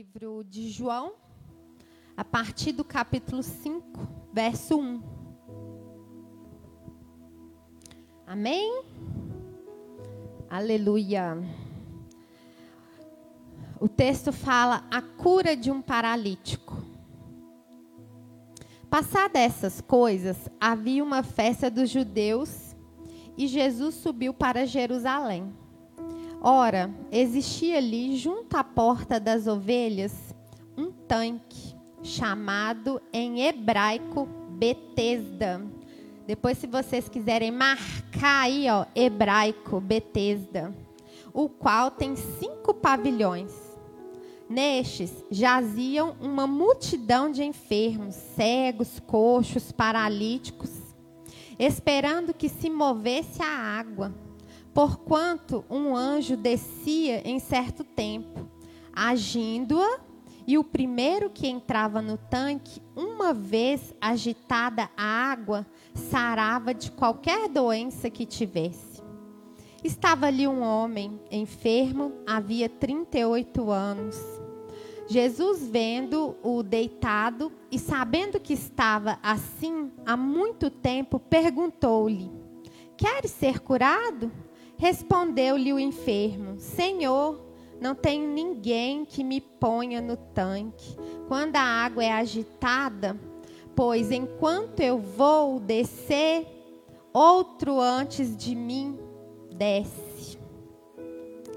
livro 0.00 0.42
de 0.42 0.70
João, 0.70 1.12
a 2.16 2.24
partir 2.24 2.72
do 2.72 2.82
capítulo 2.82 3.42
5, 3.42 4.08
verso 4.32 4.80
1. 4.80 5.02
Amém? 8.26 8.82
Aleluia. 10.48 11.36
O 13.78 13.86
texto 13.90 14.32
fala 14.32 14.86
a 14.90 15.02
cura 15.02 15.54
de 15.54 15.70
um 15.70 15.82
paralítico. 15.82 16.82
Passada 18.88 19.38
essas 19.38 19.82
coisas, 19.82 20.48
havia 20.58 21.04
uma 21.04 21.22
festa 21.22 21.70
dos 21.70 21.90
judeus 21.90 22.74
e 23.36 23.46
Jesus 23.46 23.96
subiu 23.96 24.32
para 24.32 24.64
Jerusalém. 24.64 25.59
Ora, 26.42 26.90
existia 27.12 27.76
ali, 27.76 28.16
junto 28.16 28.56
à 28.56 28.64
porta 28.64 29.20
das 29.20 29.46
ovelhas, 29.46 30.34
um 30.74 30.90
tanque, 30.90 31.76
chamado 32.02 32.98
em 33.12 33.42
hebraico 33.42 34.26
Betesda. 34.52 35.62
Depois, 36.26 36.56
se 36.56 36.66
vocês 36.66 37.10
quiserem 37.10 37.50
marcar 37.50 38.44
aí, 38.44 38.70
ó, 38.70 38.86
hebraico 38.94 39.82
Betesda, 39.82 40.74
o 41.30 41.46
qual 41.46 41.90
tem 41.90 42.16
cinco 42.16 42.72
pavilhões. 42.72 43.52
Nestes 44.48 45.12
jaziam 45.30 46.16
uma 46.22 46.46
multidão 46.46 47.30
de 47.30 47.44
enfermos, 47.44 48.14
cegos, 48.14 48.98
coxos, 49.06 49.70
paralíticos, 49.72 50.70
esperando 51.58 52.32
que 52.32 52.48
se 52.48 52.70
movesse 52.70 53.42
a 53.42 53.46
água 53.46 54.10
porquanto 54.72 55.64
um 55.68 55.96
anjo 55.96 56.36
descia 56.36 57.26
em 57.28 57.38
certo 57.38 57.84
tempo, 57.84 58.48
agindo-a, 58.92 60.00
e 60.46 60.58
o 60.58 60.64
primeiro 60.64 61.30
que 61.30 61.46
entrava 61.46 62.02
no 62.02 62.16
tanque, 62.16 62.82
uma 62.96 63.32
vez 63.32 63.94
agitada 64.00 64.90
a 64.96 65.04
água, 65.04 65.66
sarava 65.94 66.74
de 66.74 66.90
qualquer 66.90 67.48
doença 67.48 68.10
que 68.10 68.26
tivesse. 68.26 69.00
Estava 69.84 70.26
ali 70.26 70.48
um 70.48 70.60
homem 70.62 71.20
enfermo, 71.30 72.12
havia 72.26 72.68
38 72.68 73.70
anos. 73.70 74.16
Jesus, 75.08 75.66
vendo-o 75.66 76.62
deitado 76.62 77.50
e 77.70 77.78
sabendo 77.78 78.38
que 78.38 78.52
estava 78.52 79.18
assim 79.22 79.90
há 80.04 80.16
muito 80.16 80.68
tempo, 80.68 81.18
perguntou-lhe: 81.18 82.30
Queres 82.96 83.30
ser 83.30 83.60
curado? 83.60 84.30
Respondeu-lhe 84.80 85.74
o 85.74 85.78
enfermo: 85.78 86.58
Senhor, 86.58 87.38
não 87.78 87.94
tenho 87.94 88.26
ninguém 88.26 89.04
que 89.04 89.22
me 89.22 89.38
ponha 89.38 90.00
no 90.00 90.16
tanque 90.16 90.96
quando 91.28 91.56
a 91.56 91.60
água 91.60 92.02
é 92.02 92.10
agitada, 92.10 93.14
pois 93.76 94.10
enquanto 94.10 94.80
eu 94.80 94.96
vou 94.96 95.60
descer, 95.60 96.46
outro 97.12 97.78
antes 97.78 98.34
de 98.34 98.54
mim 98.54 98.98
desce. 99.52 100.38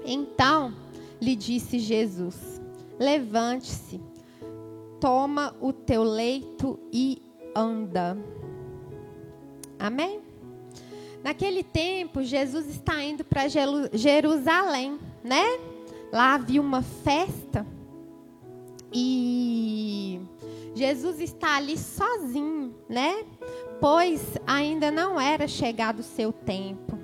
Então 0.04 0.74
lhe 1.18 1.34
disse 1.34 1.78
Jesus: 1.78 2.60
Levante-se, 2.98 4.02
toma 5.00 5.56
o 5.62 5.72
teu 5.72 6.02
leito 6.02 6.78
e 6.92 7.22
anda. 7.56 8.18
Amém? 9.78 10.23
Naquele 11.24 11.64
tempo, 11.64 12.22
Jesus 12.22 12.66
está 12.68 13.02
indo 13.02 13.24
para 13.24 13.48
Jerusalém, 13.94 14.98
né? 15.24 15.42
Lá 16.12 16.34
havia 16.34 16.60
uma 16.60 16.82
festa 16.82 17.66
e 18.92 20.20
Jesus 20.74 21.20
está 21.20 21.56
ali 21.56 21.78
sozinho, 21.78 22.74
né? 22.90 23.24
Pois 23.80 24.36
ainda 24.46 24.90
não 24.90 25.18
era 25.18 25.48
chegado 25.48 26.00
o 26.00 26.02
seu 26.02 26.30
tempo. 26.30 26.98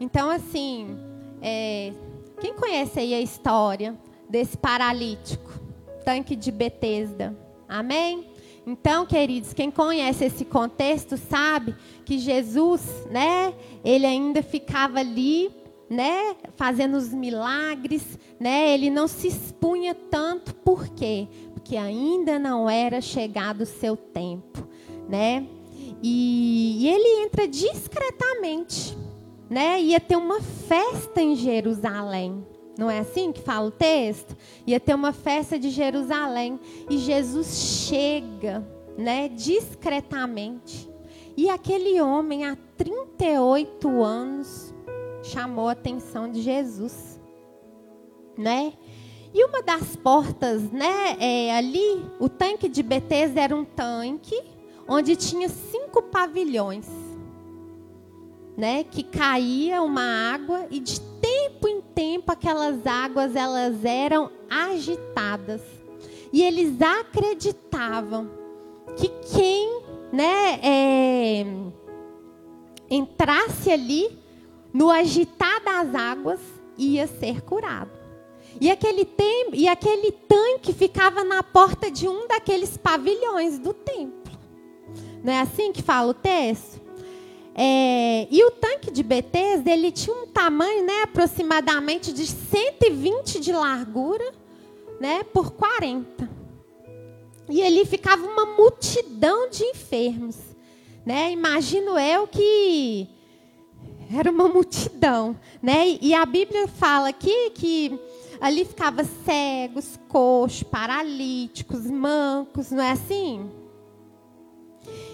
Então, 0.00 0.28
assim, 0.28 0.98
é, 1.40 1.92
quem 2.40 2.52
conhece 2.52 2.98
aí 2.98 3.14
a 3.14 3.20
história 3.20 3.96
desse 4.28 4.56
paralítico, 4.56 5.48
tanque 6.04 6.34
de 6.34 6.50
Betesda? 6.50 7.38
Amém? 7.68 8.28
Então, 8.70 9.04
queridos, 9.04 9.52
quem 9.52 9.68
conhece 9.68 10.26
esse 10.26 10.44
contexto 10.44 11.16
sabe 11.16 11.74
que 12.04 12.20
Jesus, 12.20 12.80
né, 13.10 13.52
ele 13.84 14.06
ainda 14.06 14.44
ficava 14.44 15.00
ali, 15.00 15.50
né, 15.90 16.36
fazendo 16.54 16.96
os 16.96 17.12
milagres, 17.12 18.16
né? 18.38 18.72
Ele 18.72 18.88
não 18.88 19.08
se 19.08 19.26
expunha 19.26 19.92
tanto, 19.92 20.54
por 20.54 20.86
quê? 20.90 21.26
Porque 21.52 21.76
ainda 21.76 22.38
não 22.38 22.70
era 22.70 23.00
chegado 23.00 23.62
o 23.62 23.66
seu 23.66 23.96
tempo, 23.96 24.64
né? 25.08 25.44
E, 26.00 26.76
e 26.78 26.88
ele 26.88 27.24
entra 27.24 27.48
discretamente, 27.48 28.96
né? 29.50 29.80
Ia 29.80 29.98
ter 29.98 30.14
uma 30.14 30.40
festa 30.40 31.20
em 31.20 31.34
Jerusalém. 31.34 32.46
Não 32.80 32.90
é 32.90 33.00
assim 33.00 33.30
que 33.30 33.42
fala 33.42 33.68
o 33.68 33.70
texto? 33.70 34.34
Ia 34.66 34.80
ter 34.80 34.94
uma 34.94 35.12
festa 35.12 35.58
de 35.58 35.68
Jerusalém 35.68 36.58
e 36.88 36.96
Jesus 36.96 37.86
chega, 37.86 38.66
né, 38.96 39.28
discretamente. 39.28 40.88
E 41.36 41.50
aquele 41.50 42.00
homem 42.00 42.46
há 42.46 42.56
38 42.78 43.86
anos 44.02 44.74
chamou 45.22 45.68
a 45.68 45.72
atenção 45.72 46.32
de 46.32 46.40
Jesus, 46.40 47.20
né? 48.34 48.72
E 49.34 49.44
uma 49.44 49.62
das 49.62 49.94
portas, 49.96 50.62
né, 50.72 51.18
é, 51.20 51.54
ali, 51.54 52.02
o 52.18 52.30
tanque 52.30 52.66
de 52.66 52.82
Betesda 52.82 53.42
era 53.42 53.54
um 53.54 53.62
tanque 53.62 54.40
onde 54.88 55.16
tinha 55.16 55.50
cinco 55.50 56.00
pavilhões, 56.04 56.88
né, 58.56 58.84
que 58.84 59.02
caía 59.02 59.82
uma 59.82 60.32
água 60.32 60.66
e 60.70 60.80
de 60.80 60.98
tempo 61.50 61.68
em 61.68 61.80
tempo 61.80 62.32
aquelas 62.32 62.86
águas 62.86 63.34
elas 63.34 63.84
eram 63.84 64.30
agitadas. 64.48 65.62
E 66.32 66.42
eles 66.42 66.80
acreditavam 66.80 68.30
que 68.96 69.08
quem 69.34 69.82
né, 70.12 70.60
é, 70.62 71.46
entrasse 72.88 73.70
ali 73.70 74.18
no 74.72 74.90
agitar 74.90 75.62
das 75.64 75.94
águas 75.94 76.40
ia 76.78 77.06
ser 77.06 77.42
curado. 77.42 77.90
E 78.60 78.70
aquele, 78.70 79.04
tem, 79.04 79.50
e 79.54 79.68
aquele 79.68 80.12
tanque 80.12 80.72
ficava 80.72 81.24
na 81.24 81.42
porta 81.42 81.90
de 81.90 82.08
um 82.08 82.26
daqueles 82.26 82.76
pavilhões 82.76 83.58
do 83.58 83.72
templo. 83.72 84.38
Não 85.22 85.32
é 85.32 85.40
assim 85.40 85.72
que 85.72 85.82
fala 85.82 86.10
o 86.10 86.14
texto? 86.14 86.80
É, 87.54 87.89
e 88.30 88.44
o 88.44 88.50
tanque 88.50 88.90
de 88.90 89.02
Betesda, 89.02 89.70
ele 89.70 89.92
tinha 89.92 90.14
um 90.14 90.26
tamanho, 90.26 90.84
né, 90.84 91.02
aproximadamente 91.02 92.12
de 92.12 92.26
120 92.26 93.40
de 93.40 93.52
largura, 93.52 94.32
né, 95.00 95.22
por 95.24 95.52
40. 95.52 96.28
E 97.48 97.62
ali 97.62 97.84
ficava 97.84 98.24
uma 98.24 98.46
multidão 98.46 99.50
de 99.50 99.64
enfermos, 99.64 100.36
né? 101.04 101.32
Imagino 101.32 101.98
eu 101.98 102.26
que 102.28 103.08
era 104.16 104.30
uma 104.30 104.48
multidão, 104.48 105.36
né? 105.60 105.98
E 106.00 106.14
a 106.14 106.24
Bíblia 106.24 106.68
fala 106.68 107.08
aqui 107.08 107.50
que 107.50 107.98
ali 108.40 108.64
ficava 108.64 109.02
cegos, 109.24 109.98
coxos, 110.08 110.62
paralíticos, 110.62 111.90
mancos, 111.90 112.70
não 112.70 112.82
é 112.82 112.92
assim? 112.92 113.50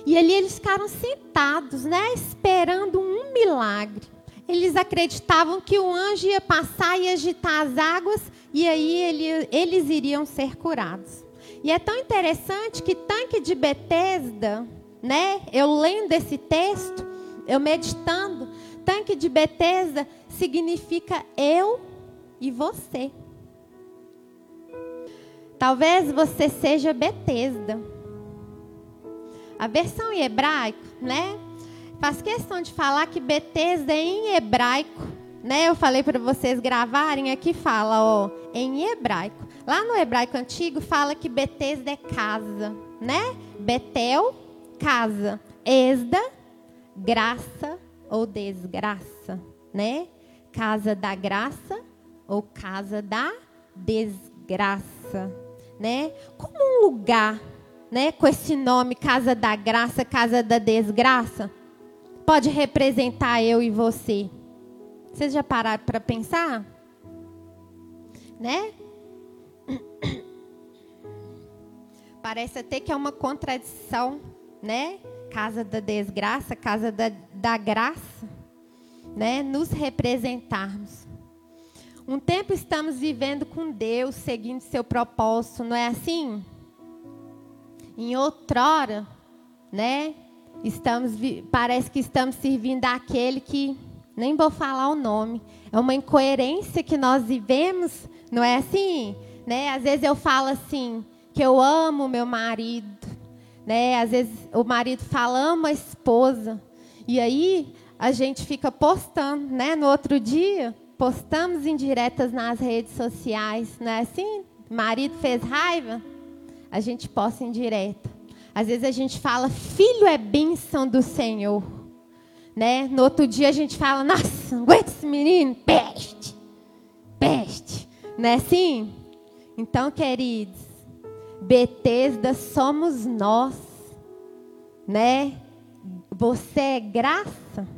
E 0.05 0.17
ali 0.17 0.33
eles 0.33 0.55
ficaram 0.55 0.89
sentados, 0.89 1.85
né, 1.85 2.13
esperando 2.15 3.01
um 3.01 3.33
milagre. 3.33 4.03
Eles 4.49 4.77
acreditavam 4.77 5.61
que 5.61 5.79
o 5.79 5.93
anjo 5.93 6.29
ia 6.29 6.41
passar 6.41 6.99
e 7.01 7.09
agitar 7.09 7.67
as 7.67 7.77
águas 7.77 8.21
e 8.55 8.67
aí 8.69 9.03
ele, 9.03 9.49
eles 9.51 9.91
iriam 9.91 10.25
ser 10.25 10.57
curados. 10.57 11.25
E 11.65 11.71
é 11.71 11.79
tão 11.79 11.97
interessante 11.97 12.83
que 12.83 12.95
tanque 12.95 13.41
de 13.41 13.55
Betesda, 13.55 14.67
né? 15.03 15.41
Eu 15.53 15.75
lendo 15.75 16.13
esse 16.13 16.39
texto, 16.39 17.05
eu 17.47 17.59
meditando, 17.59 18.49
tanque 18.85 19.17
de 19.17 19.29
Betesda 19.29 20.07
significa 20.29 21.25
eu 21.37 21.81
e 22.41 22.51
você. 22.53 23.11
Talvez 25.59 26.13
você 26.13 26.49
seja 26.49 26.93
Betesda. 26.93 27.96
A 29.59 29.67
versão 29.67 30.13
em 30.13 30.23
hebraico, 30.23 30.79
né? 31.01 31.39
Faz 32.01 32.21
questão 32.21 32.61
de 32.61 32.73
falar 32.73 33.07
que 33.07 33.21
Betesda 33.21 33.93
é 33.93 34.03
em 34.03 34.35
hebraico, 34.37 35.03
né? 35.43 35.69
Eu 35.69 35.75
falei 35.75 36.03
para 36.03 36.19
vocês 36.19 36.61
gravarem 36.61 37.31
aqui 37.31 37.55
fala, 37.55 38.03
ó, 38.03 38.31
em 38.53 38.85
hebraico. 38.85 39.47
Lá 39.67 39.83
no 39.85 39.97
hebraico 39.97 40.37
antigo 40.37 40.81
fala 40.81 41.15
que 41.15 41.29
Betesda 41.29 41.91
é 41.91 41.97
casa, 41.97 42.75
né? 43.01 43.35
Betel, 43.59 44.35
casa. 44.79 45.41
Esda, 45.65 46.23
graça 46.97 47.79
ou 48.09 48.27
desgraça, 48.27 49.41
né? 49.73 50.07
Casa 50.53 50.95
da 50.95 51.15
graça 51.15 51.81
ou 52.29 52.43
casa 52.43 53.03
da 53.03 53.33
desgraça, 53.75 55.33
né? 55.79 56.13
Como 56.39 56.55
um 56.57 56.87
lugar, 56.87 57.41
né, 57.91 58.13
com 58.13 58.27
esse 58.27 58.57
nome 58.57 58.95
Casa 58.95 59.35
da 59.35 59.55
Graça, 59.55 60.05
Casa 60.05 60.43
da 60.43 60.59
Desgraça, 60.59 61.51
pode 62.25 62.49
representar 62.49 63.43
eu 63.43 63.63
e 63.63 63.71
você. 63.71 64.29
Vocês 65.13 65.33
já 65.33 65.43
pararam 65.43 65.85
para 65.85 66.01
pensar? 66.01 66.65
Né? 68.39 68.73
Parece 72.23 72.59
até 72.59 72.81
que 72.81 72.91
é 72.91 72.97
uma 72.97 73.13
contradição, 73.13 74.21
né? 74.61 74.99
Casa 75.31 75.63
da 75.63 75.81
desgraça, 75.81 76.57
casa 76.57 76.91
da, 76.91 77.11
da 77.33 77.57
graça, 77.57 78.29
né? 79.17 79.43
Nos 79.43 79.71
representarmos. 79.71 81.07
Um 82.07 82.19
tempo 82.19 82.53
estamos 82.53 82.99
vivendo 82.99 83.47
com 83.47 83.71
Deus, 83.71 84.15
seguindo 84.15 84.61
seu 84.61 84.85
propósito, 84.85 85.65
não 85.65 85.75
é 85.75 85.87
assim? 85.87 86.45
Em 87.97 88.17
outrora, 88.17 89.07
né? 89.73 90.15
Estamos, 90.63 91.13
parece 91.51 91.91
que 91.91 91.99
estamos 91.99 92.35
servindo 92.37 92.85
aquele 92.85 93.41
que 93.41 93.77
nem 94.17 94.35
vou 94.35 94.51
falar 94.51 94.89
o 94.89 94.95
nome. 94.95 95.43
É 95.71 95.79
uma 95.79 95.95
incoerência 95.95 96.83
que 96.83 96.97
nós 96.97 97.25
vivemos, 97.25 98.09
não 98.31 98.43
é 98.43 98.57
assim? 98.57 99.15
Né? 99.47 99.71
Às 99.71 99.83
vezes 99.83 100.03
eu 100.03 100.17
falo 100.17 100.49
assim, 100.49 101.05
que 101.33 101.43
eu 101.43 101.61
amo 101.61 102.09
meu 102.09 102.25
marido, 102.25 103.07
né? 103.67 104.01
Às 104.01 104.11
vezes 104.11 104.33
o 104.53 104.65
marido 104.65 105.03
fala, 105.05 105.39
ama 105.39 105.69
a 105.69 105.73
esposa. 105.73 106.61
E 107.07 107.21
aí 107.21 107.75
a 107.99 108.11
gente 108.11 108.45
fica 108.45 108.73
postando, 108.73 109.47
né? 109.55 109.77
No 109.77 109.87
outro 109.87 110.19
dia, 110.19 110.75
postamos 110.97 111.67
indiretas 111.67 112.33
nas 112.33 112.59
redes 112.59 112.97
sociais, 112.97 113.77
não 113.79 113.91
é 113.91 114.01
assim? 114.01 114.43
Marido 114.69 115.15
fez 115.21 115.43
raiva, 115.43 116.03
a 116.71 116.81
gente 116.81 117.09
posta 117.09 117.45
indireta. 117.45 118.11
Às 118.55 118.69
vezes 118.69 118.85
a 118.85 118.91
gente 118.91 119.21
fala, 119.21 119.49
filho 119.49 120.07
é 120.07 120.17
bênção 120.17 120.89
do 120.89 121.03
Senhor. 121.03 121.63
Né? 122.55 122.89
No 122.89 123.03
outro 123.03 123.27
dia 123.27 123.51
a 123.51 123.53
gente 123.53 123.77
fala, 123.77 124.03
nossa, 124.03 124.57
aguenta 124.57 124.91
esse 124.91 125.07
menino, 125.07 125.55
peste, 125.55 126.35
peste. 127.19 127.87
Não 128.17 128.31
é 128.31 128.35
assim? 128.35 128.95
Então, 129.59 129.91
queridos, 129.91 130.67
Betesda 131.43 132.35
somos 132.35 133.05
nós, 133.05 133.55
né? 134.89 135.35
Você 136.11 136.61
é 136.61 136.81
graça 136.81 137.69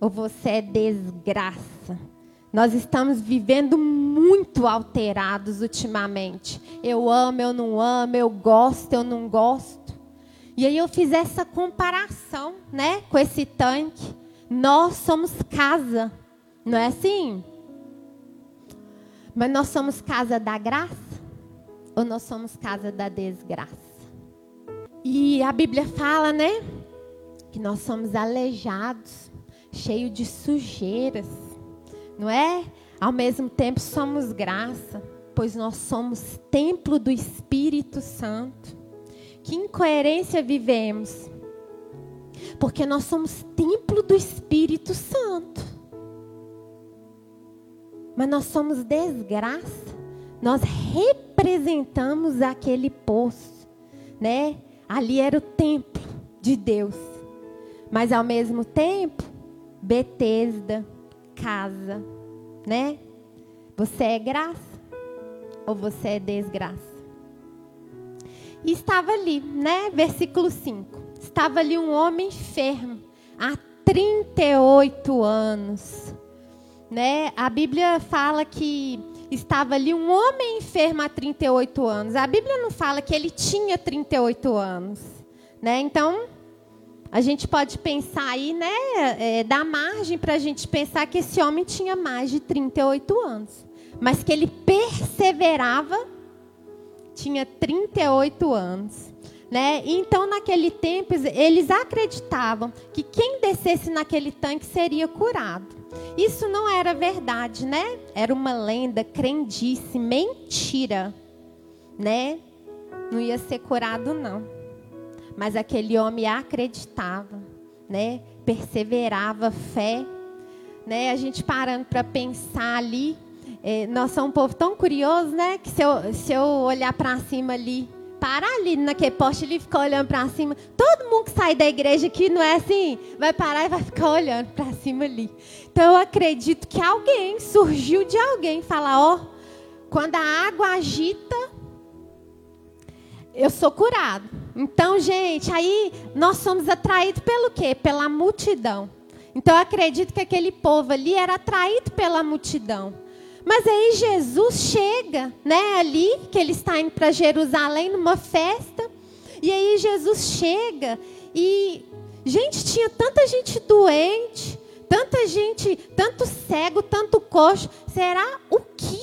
ou 0.00 0.10
você 0.10 0.50
é 0.50 0.62
desgraça? 0.62 1.79
Nós 2.52 2.74
estamos 2.74 3.20
vivendo 3.20 3.78
muito 3.78 4.66
alterados 4.66 5.60
ultimamente. 5.60 6.60
Eu 6.82 7.08
amo, 7.08 7.40
eu 7.40 7.52
não 7.52 7.80
amo, 7.80 8.16
eu 8.16 8.28
gosto, 8.28 8.92
eu 8.92 9.04
não 9.04 9.28
gosto. 9.28 9.94
E 10.56 10.66
aí 10.66 10.76
eu 10.76 10.88
fiz 10.88 11.12
essa 11.12 11.44
comparação, 11.44 12.54
né, 12.72 13.02
com 13.08 13.16
esse 13.16 13.46
tanque. 13.46 14.14
Nós 14.48 14.96
somos 14.96 15.30
casa, 15.48 16.12
não 16.64 16.76
é 16.76 16.86
assim? 16.86 17.44
Mas 19.34 19.50
nós 19.50 19.68
somos 19.68 20.00
casa 20.00 20.40
da 20.40 20.58
graça 20.58 20.96
ou 21.94 22.04
nós 22.04 22.22
somos 22.22 22.56
casa 22.56 22.90
da 22.90 23.08
desgraça? 23.08 23.90
E 25.04 25.42
a 25.42 25.52
Bíblia 25.52 25.86
fala, 25.86 26.32
né, 26.32 26.62
que 27.52 27.58
nós 27.58 27.80
somos 27.80 28.14
aleijados, 28.14 29.30
cheios 29.72 30.12
de 30.12 30.26
sujeiras, 30.26 31.26
não 32.20 32.28
é? 32.28 32.64
Ao 33.00 33.10
mesmo 33.10 33.48
tempo 33.48 33.80
somos 33.80 34.30
graça, 34.30 35.02
pois 35.34 35.56
nós 35.56 35.74
somos 35.74 36.38
templo 36.50 36.98
do 36.98 37.10
Espírito 37.10 38.02
Santo. 38.02 38.76
Que 39.42 39.54
incoerência 39.56 40.42
vivemos? 40.42 41.30
Porque 42.58 42.84
nós 42.84 43.04
somos 43.04 43.42
templo 43.56 44.02
do 44.02 44.14
Espírito 44.14 44.92
Santo. 44.92 45.62
Mas 48.14 48.28
nós 48.28 48.44
somos 48.44 48.84
desgraça. 48.84 49.98
Nós 50.42 50.60
representamos 50.60 52.42
aquele 52.42 52.90
poço, 52.90 53.66
né? 54.20 54.58
Ali 54.86 55.20
era 55.20 55.38
o 55.38 55.40
templo 55.40 56.02
de 56.38 56.54
Deus. 56.54 56.96
Mas 57.90 58.12
ao 58.12 58.22
mesmo 58.22 58.62
tempo, 58.62 59.22
Betesda, 59.80 60.84
casa, 61.42 62.02
né? 62.66 62.98
Você 63.76 64.04
é 64.04 64.18
graça 64.18 64.80
ou 65.66 65.74
você 65.74 66.08
é 66.08 66.18
desgraça? 66.18 66.90
E 68.64 68.72
estava 68.72 69.12
ali, 69.12 69.40
né? 69.40 69.90
Versículo 69.90 70.50
5. 70.50 71.00
Estava 71.20 71.60
ali 71.60 71.78
um 71.78 71.92
homem 71.92 72.28
enfermo 72.28 73.00
há 73.38 73.56
38 73.84 75.22
anos. 75.22 76.14
Né? 76.90 77.32
A 77.36 77.48
Bíblia 77.48 78.00
fala 78.00 78.44
que 78.44 79.00
estava 79.30 79.76
ali 79.76 79.94
um 79.94 80.10
homem 80.10 80.58
enfermo 80.58 81.02
há 81.02 81.08
38 81.08 81.86
anos. 81.86 82.16
A 82.16 82.26
Bíblia 82.26 82.58
não 82.58 82.70
fala 82.70 83.00
que 83.00 83.14
ele 83.14 83.30
tinha 83.30 83.78
38 83.78 84.54
anos. 84.54 85.00
Né? 85.62 85.80
Então, 85.80 86.26
a 87.12 87.20
gente 87.20 87.48
pode 87.48 87.78
pensar 87.78 88.28
aí, 88.28 88.54
né? 88.54 88.70
É, 89.18 89.44
dar 89.44 89.64
margem 89.64 90.16
para 90.16 90.34
a 90.34 90.38
gente 90.38 90.68
pensar 90.68 91.06
que 91.06 91.18
esse 91.18 91.42
homem 91.42 91.64
tinha 91.64 91.96
mais 91.96 92.30
de 92.30 92.38
38 92.38 93.20
anos. 93.20 93.66
Mas 94.00 94.22
que 94.22 94.32
ele 94.32 94.46
perseverava 94.46 95.96
tinha 97.14 97.44
38 97.44 98.54
anos. 98.54 99.12
Né? 99.50 99.82
Então, 99.84 100.30
naquele 100.30 100.70
tempo, 100.70 101.12
eles 101.12 101.68
acreditavam 101.70 102.72
que 102.92 103.02
quem 103.02 103.40
descesse 103.40 103.90
naquele 103.90 104.30
tanque 104.30 104.64
seria 104.64 105.08
curado. 105.08 105.66
Isso 106.16 106.48
não 106.48 106.68
era 106.68 106.94
verdade, 106.94 107.66
né? 107.66 107.98
Era 108.14 108.32
uma 108.32 108.52
lenda, 108.52 109.02
crendice, 109.02 109.98
mentira, 109.98 111.12
né? 111.98 112.38
Não 113.10 113.20
ia 113.20 113.38
ser 113.38 113.58
curado, 113.58 114.14
não. 114.14 114.59
Mas 115.36 115.56
aquele 115.56 115.98
homem 115.98 116.26
acreditava, 116.26 117.42
né? 117.88 118.20
Perseverava, 118.44 119.50
fé, 119.50 120.04
né? 120.86 121.10
A 121.10 121.16
gente 121.16 121.42
parando 121.42 121.84
para 121.84 122.02
pensar 122.02 122.78
ali, 122.78 123.16
é, 123.62 123.86
nós 123.86 124.10
somos 124.12 124.30
um 124.30 124.32
povo 124.32 124.54
tão 124.54 124.74
curioso, 124.74 125.30
né? 125.30 125.58
Que 125.58 125.68
se 125.68 125.82
eu, 125.82 126.12
se 126.14 126.32
eu 126.32 126.42
olhar 126.42 126.92
para 126.92 127.18
cima 127.18 127.52
ali, 127.52 127.88
parar 128.20 128.54
ali 128.56 128.76
naquele 128.76 129.10
poste 129.12 129.44
ali 129.44 129.56
e 129.56 129.60
ficar 129.60 129.80
olhando 129.80 130.06
para 130.06 130.28
cima, 130.28 130.54
todo 130.76 131.08
mundo 131.10 131.24
que 131.24 131.30
sai 131.30 131.54
da 131.54 131.66
igreja 131.66 132.06
aqui 132.06 132.28
não 132.28 132.42
é 132.42 132.56
assim, 132.56 132.98
vai 133.18 133.32
parar 133.32 133.64
e 133.64 133.68
vai 133.68 133.82
ficar 133.82 134.10
olhando 134.10 134.48
para 134.48 134.72
cima 134.74 135.04
ali. 135.04 135.30
Então 135.72 135.94
eu 135.94 135.96
acredito 135.96 136.68
que 136.68 136.80
alguém 136.80 137.40
surgiu 137.40 138.04
de 138.04 138.18
alguém 138.18 138.62
falar, 138.62 139.00
ó, 139.00 139.20
quando 139.88 140.14
a 140.14 140.46
água 140.46 140.68
agita, 140.74 141.36
eu 143.34 143.50
sou 143.50 143.70
curado. 143.70 144.28
Então, 144.54 144.98
gente, 144.98 145.52
aí 145.52 145.92
nós 146.14 146.38
somos 146.38 146.68
atraídos 146.68 147.22
pelo 147.22 147.50
quê? 147.50 147.74
Pela 147.74 148.08
multidão. 148.08 148.90
Então 149.34 149.54
eu 149.54 149.62
acredito 149.62 150.12
que 150.12 150.20
aquele 150.20 150.50
povo 150.50 150.92
ali 150.92 151.14
era 151.14 151.34
atraído 151.34 151.90
pela 151.92 152.22
multidão. 152.22 152.94
Mas 153.44 153.66
aí 153.66 153.92
Jesus 153.94 154.54
chega, 154.54 155.32
né, 155.44 155.78
ali, 155.78 156.10
que 156.30 156.38
ele 156.38 156.52
está 156.52 156.78
indo 156.78 156.90
para 156.90 157.10
Jerusalém 157.10 157.90
numa 157.90 158.16
festa. 158.16 158.90
E 159.42 159.50
aí 159.50 159.78
Jesus 159.78 160.36
chega 160.38 160.98
e, 161.34 161.84
gente, 162.24 162.64
tinha 162.64 162.90
tanta 162.90 163.26
gente 163.26 163.58
doente, 163.60 164.58
tanta 164.88 165.26
gente, 165.26 165.76
tanto 165.96 166.26
cego, 166.26 166.82
tanto 166.82 167.20
coxo. 167.20 167.70
Será 167.92 168.40
o 168.50 168.60
que 168.60 169.00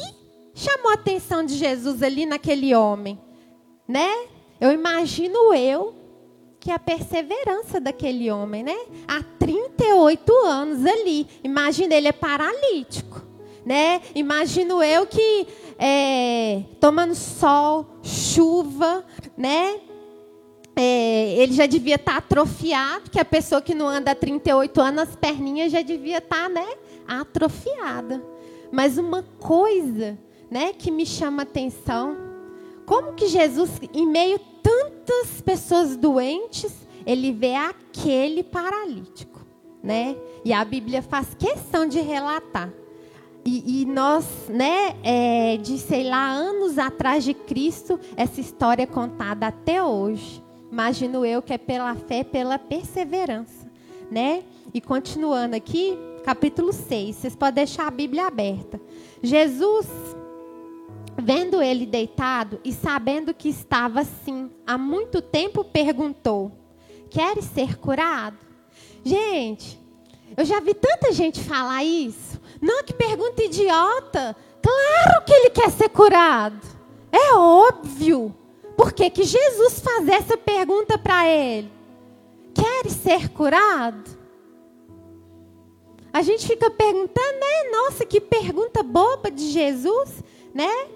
chamou 0.54 0.92
a 0.92 0.96
atenção 0.96 1.44
de 1.44 1.56
Jesus 1.56 2.04
ali 2.04 2.26
naquele 2.26 2.76
homem? 2.76 3.20
Né? 3.88 4.28
Eu 4.60 4.72
imagino 4.72 5.54
eu 5.54 5.96
que 6.60 6.72
a 6.72 6.80
perseverança 6.80 7.80
daquele 7.80 8.30
homem, 8.32 8.64
né? 8.64 8.78
Há 9.08 9.24
38 9.40 10.34
anos 10.46 10.86
ali. 10.86 11.28
Imagina, 11.44 11.96
ele 11.96 12.08
é 12.08 12.12
paralítico 12.12 13.28
né? 13.68 14.02
Imagino 14.16 14.82
eu 14.82 15.06
que 15.06 15.46
é, 15.78 16.64
tomando 16.80 17.14
sol, 17.14 17.86
chuva, 18.02 19.04
né? 19.38 19.82
É, 20.74 21.34
ele 21.34 21.52
já 21.52 21.66
devia 21.66 21.96
estar 21.96 22.14
tá 22.14 22.18
atrofiado, 22.20 23.10
que 23.12 23.20
a 23.20 23.26
pessoa 23.26 23.62
que 23.62 23.76
não 23.76 23.90
anda 23.90 24.12
há 24.12 24.16
38 24.16 24.80
anos, 24.80 25.10
as 25.10 25.16
perninhas 25.18 25.70
já 25.70 25.82
devia 25.82 26.20
estar, 26.20 26.44
tá, 26.44 26.50
né? 26.50 26.66
Atrofiada. 27.06 28.24
Mas 28.72 28.98
uma 28.98 29.22
coisa, 29.38 30.18
né, 30.50 30.72
que 30.72 30.90
me 30.90 31.06
chama 31.06 31.44
atenção, 31.44 32.16
como 32.88 33.14
que 33.14 33.28
Jesus, 33.28 33.70
em 33.94 34.08
meio 34.08 34.38
a 34.38 34.40
tantas 34.64 35.42
pessoas 35.42 35.98
doentes, 35.98 36.74
ele 37.06 37.34
vê 37.34 37.54
aquele 37.54 38.42
paralítico, 38.44 39.46
né? 39.84 40.16
E 40.46 40.54
a 40.54 40.64
Bíblia 40.64 41.02
faz 41.02 41.36
questão 41.36 41.86
de 41.86 42.00
relatar 42.00 42.72
E, 43.46 43.82
e 43.82 43.86
nós, 43.86 44.26
né, 44.48 44.96
é, 45.04 45.58
de 45.58 45.78
sei 45.78 46.04
lá, 46.10 46.32
anos 46.32 46.78
atrás 46.78 47.26
de 47.26 47.34
Cristo, 47.34 48.00
essa 48.16 48.40
história 48.40 48.84
é 48.84 48.88
contada 48.88 49.48
até 49.48 49.84
hoje. 49.84 50.42
Imagino 50.72 51.26
eu 51.26 51.42
que 51.42 51.54
é 51.54 51.58
pela 51.58 51.94
fé, 51.96 52.24
pela 52.24 52.58
perseverança, 52.58 53.70
né? 54.10 54.44
E 54.74 54.80
continuando 54.80 55.58
aqui, 55.58 55.98
capítulo 56.24 56.72
6, 56.72 57.16
vocês 57.18 57.36
podem 57.36 57.66
deixar 57.66 57.88
a 57.88 57.92
Bíblia 57.92 58.28
aberta. 58.28 58.80
Jesus, 59.22 59.88
vendo 61.18 61.62
ele 61.62 61.86
deitado 61.86 62.60
e 62.64 62.72
sabendo 62.72 63.34
que 63.34 63.50
estava 63.50 64.02
assim 64.02 64.52
há 64.66 64.78
muito 64.78 65.22
tempo, 65.22 65.64
perguntou: 65.64 66.52
Queres 67.10 67.46
ser 67.46 67.78
curado? 67.78 68.38
Gente, 69.04 69.80
eu 70.36 70.46
já 70.46 70.60
vi 70.60 70.74
tanta 70.74 71.12
gente 71.12 71.42
falar 71.42 71.84
isso. 71.84 72.40
Não, 72.62 72.84
que 72.84 72.94
pergunta 72.94 73.44
idiota. 73.44 74.36
Claro 74.62 75.26
que 75.26 75.34
ele 75.34 75.50
quer 75.50 75.72
ser 75.72 75.90
curado. 75.90 76.60
É 77.12 77.34
óbvio. 77.36 78.36
Por 78.76 78.92
que, 78.92 79.10
que 79.10 79.24
Jesus 79.24 79.80
faz 79.80 80.08
essa 80.08 80.38
pergunta 80.38 80.98
para 80.98 81.28
ele? 81.28 81.72
Quer 82.54 82.90
ser 82.90 83.30
curado? 83.30 84.18
A 86.12 86.22
gente 86.22 86.48
fica 86.48 86.70
perguntando, 86.70 87.40
né? 87.40 87.72
Nossa, 87.72 88.06
que 88.06 88.20
pergunta 88.20 88.84
boba 88.84 89.32
de 89.32 89.50
Jesus, 89.52 90.24
né? 90.54 90.88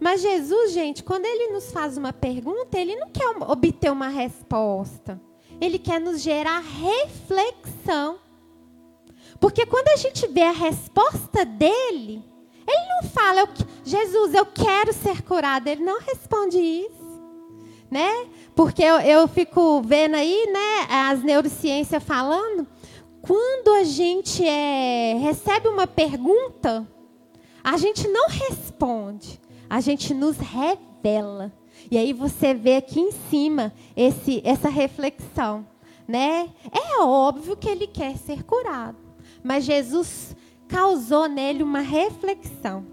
Mas 0.00 0.22
Jesus, 0.22 0.72
gente, 0.72 1.02
quando 1.02 1.24
ele 1.26 1.52
nos 1.52 1.72
faz 1.72 1.96
uma 1.96 2.12
pergunta, 2.12 2.78
ele 2.78 2.96
não 2.96 3.10
quer 3.10 3.28
obter 3.48 3.90
uma 3.90 4.08
resposta. 4.08 5.20
Ele 5.60 5.78
quer 5.78 6.00
nos 6.00 6.20
gerar 6.20 6.60
reflexão. 6.60 8.18
Porque 9.40 9.66
quando 9.66 9.88
a 9.88 9.96
gente 9.96 10.26
vê 10.28 10.42
a 10.42 10.52
resposta 10.52 11.44
dele, 11.44 12.24
ele 12.66 12.88
não 12.88 13.10
fala, 13.10 13.40
eu, 13.40 13.48
Jesus, 13.84 14.34
eu 14.34 14.46
quero 14.46 14.92
ser 14.92 15.22
curado. 15.22 15.66
Ele 15.66 15.82
não 15.82 16.00
responde 16.00 16.58
isso. 16.58 17.08
Né? 17.90 18.28
Porque 18.54 18.82
eu, 18.82 19.00
eu 19.00 19.26
fico 19.26 19.80
vendo 19.82 20.14
aí, 20.14 20.46
né, 20.52 20.86
as 20.90 21.22
neurociências 21.22 22.02
falando, 22.02 22.66
quando 23.22 23.68
a 23.80 23.84
gente 23.84 24.46
é, 24.46 25.14
recebe 25.20 25.68
uma 25.68 25.86
pergunta, 25.86 26.86
a 27.64 27.76
gente 27.76 28.06
não 28.08 28.28
responde, 28.28 29.40
a 29.68 29.80
gente 29.80 30.14
nos 30.14 30.36
revela. 30.38 31.52
E 31.90 31.96
aí 31.96 32.12
você 32.12 32.54
vê 32.54 32.76
aqui 32.76 33.00
em 33.00 33.12
cima 33.12 33.72
esse, 33.96 34.42
essa 34.44 34.68
reflexão, 34.68 35.66
né? 36.06 36.50
É 36.72 37.00
óbvio 37.02 37.56
que 37.56 37.68
ele 37.68 37.86
quer 37.86 38.16
ser 38.16 38.42
curado, 38.44 38.98
mas 39.42 39.64
Jesus 39.64 40.34
causou 40.66 41.28
nele 41.28 41.62
uma 41.62 41.80
reflexão. 41.80 42.86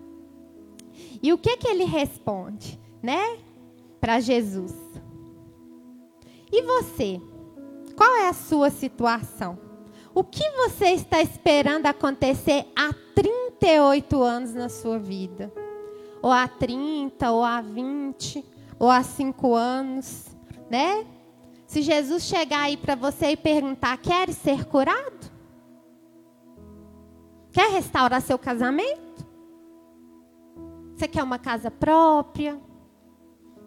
E 1.22 1.34
o 1.34 1.38
que 1.38 1.58
que 1.58 1.68
ele 1.68 1.86
responde, 1.86 2.80
né? 3.02 3.38
Para 4.00 4.20
Jesus. 4.20 4.74
E 6.52 6.62
você? 6.62 7.20
Qual 7.96 8.16
é 8.18 8.28
a 8.30 8.34
sua 8.34 8.70
situação? 8.70 9.58
O 10.14 10.24
que 10.24 10.48
você 10.52 10.90
está 10.92 11.22
esperando 11.22 11.88
acontecer 11.88 12.66
há 12.76 12.94
38 13.16 14.22
anos 14.22 14.54
na 14.54 14.70
sua 14.70 15.00
vida? 15.00 15.52
Ou 16.26 16.32
há 16.32 16.48
30, 16.48 17.32
ou 17.32 17.44
há 17.44 17.62
20, 17.62 18.44
ou 18.80 18.90
há 18.90 19.04
5 19.04 19.54
anos, 19.54 20.26
né? 20.72 21.06
Se 21.68 21.84
Jesus 21.84 22.24
chegar 22.24 22.62
aí 22.62 22.76
para 22.76 22.96
você 22.96 23.28
e 23.28 23.38
perguntar: 23.38 23.96
quer 24.00 24.34
ser 24.34 24.66
curado? 24.66 25.32
Quer 27.52 27.70
restaurar 27.70 28.24
seu 28.24 28.40
casamento? 28.40 29.24
Você 30.96 31.08
quer 31.08 31.22
uma 31.22 31.38
casa 31.38 31.70
própria? 31.70 32.60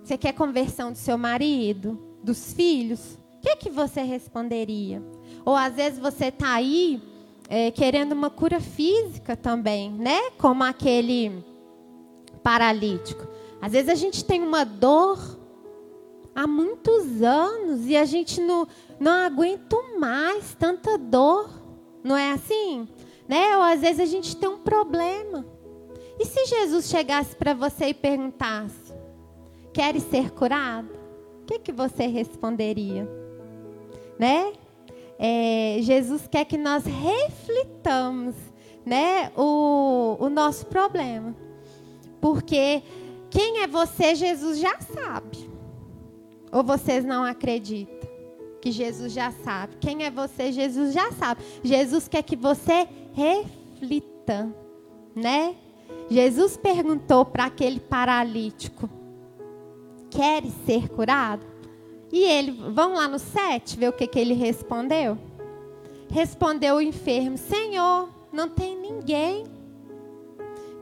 Você 0.02 0.18
quer 0.18 0.32
conversão 0.32 0.90
do 0.90 0.98
seu 0.98 1.16
marido, 1.16 1.96
dos 2.24 2.52
filhos? 2.52 3.20
O 3.36 3.40
que, 3.40 3.54
que 3.54 3.70
você 3.70 4.02
responderia? 4.02 5.00
Ou 5.44 5.54
às 5.54 5.76
vezes 5.76 6.00
você 6.00 6.24
está 6.24 6.54
aí 6.54 7.00
é, 7.48 7.70
querendo 7.70 8.14
uma 8.14 8.30
cura 8.30 8.58
física 8.58 9.36
também, 9.36 9.92
né? 9.92 10.32
Como 10.38 10.64
aquele 10.64 11.44
paralítico. 12.48 13.28
Às 13.60 13.72
vezes 13.72 13.90
a 13.90 13.94
gente 13.94 14.24
tem 14.24 14.42
uma 14.42 14.64
dor 14.64 15.18
há 16.34 16.46
muitos 16.46 17.20
anos 17.20 17.86
e 17.86 17.94
a 17.94 18.06
gente 18.06 18.40
não, 18.40 18.66
não 18.98 19.12
aguenta 19.12 19.76
mais 19.98 20.54
tanta 20.54 20.96
dor. 20.96 21.50
Não 22.02 22.16
é 22.16 22.32
assim? 22.32 22.88
Né? 23.28 23.54
Ou 23.54 23.62
às 23.62 23.82
vezes 23.82 24.00
a 24.00 24.06
gente 24.06 24.34
tem 24.34 24.48
um 24.48 24.56
problema. 24.56 25.44
E 26.18 26.24
se 26.24 26.46
Jesus 26.46 26.88
chegasse 26.88 27.36
para 27.36 27.52
você 27.52 27.88
e 27.88 27.94
perguntasse: 27.94 28.94
Queres 29.74 30.04
ser 30.04 30.30
curado? 30.30 30.88
O 31.42 31.44
que, 31.44 31.58
que 31.58 31.72
você 31.72 32.06
responderia? 32.06 33.06
Né? 34.18 34.54
é, 35.18 35.78
Jesus 35.80 36.28
quer 36.28 36.44
que 36.44 36.56
nós 36.56 36.84
reflitamos 36.84 38.36
né, 38.86 39.32
o, 39.36 40.16
o 40.18 40.30
nosso 40.30 40.64
problema. 40.66 41.34
Porque 42.20 42.82
quem 43.30 43.62
é 43.62 43.66
você, 43.66 44.14
Jesus 44.14 44.58
já 44.58 44.78
sabe. 44.80 45.48
Ou 46.50 46.62
vocês 46.62 47.04
não 47.04 47.24
acreditam? 47.24 48.08
Que 48.60 48.72
Jesus 48.72 49.12
já 49.12 49.30
sabe. 49.30 49.76
Quem 49.80 50.04
é 50.04 50.10
você, 50.10 50.50
Jesus 50.50 50.92
já 50.92 51.12
sabe. 51.12 51.42
Jesus 51.62 52.08
quer 52.08 52.22
que 52.22 52.36
você 52.36 52.88
reflita, 53.12 54.52
né? 55.14 55.54
Jesus 56.10 56.56
perguntou 56.56 57.24
para 57.24 57.44
aquele 57.44 57.78
paralítico: 57.78 58.88
Queres 60.10 60.52
ser 60.66 60.88
curado? 60.88 61.46
E 62.10 62.24
ele, 62.24 62.50
vamos 62.50 62.98
lá 62.98 63.06
no 63.06 63.18
7, 63.18 63.76
ver 63.76 63.88
o 63.90 63.92
que, 63.92 64.06
que 64.06 64.18
ele 64.18 64.34
respondeu? 64.34 65.18
Respondeu 66.10 66.76
o 66.76 66.80
enfermo: 66.80 67.36
Senhor, 67.36 68.08
não 68.32 68.48
tem 68.48 68.76
ninguém 68.76 69.44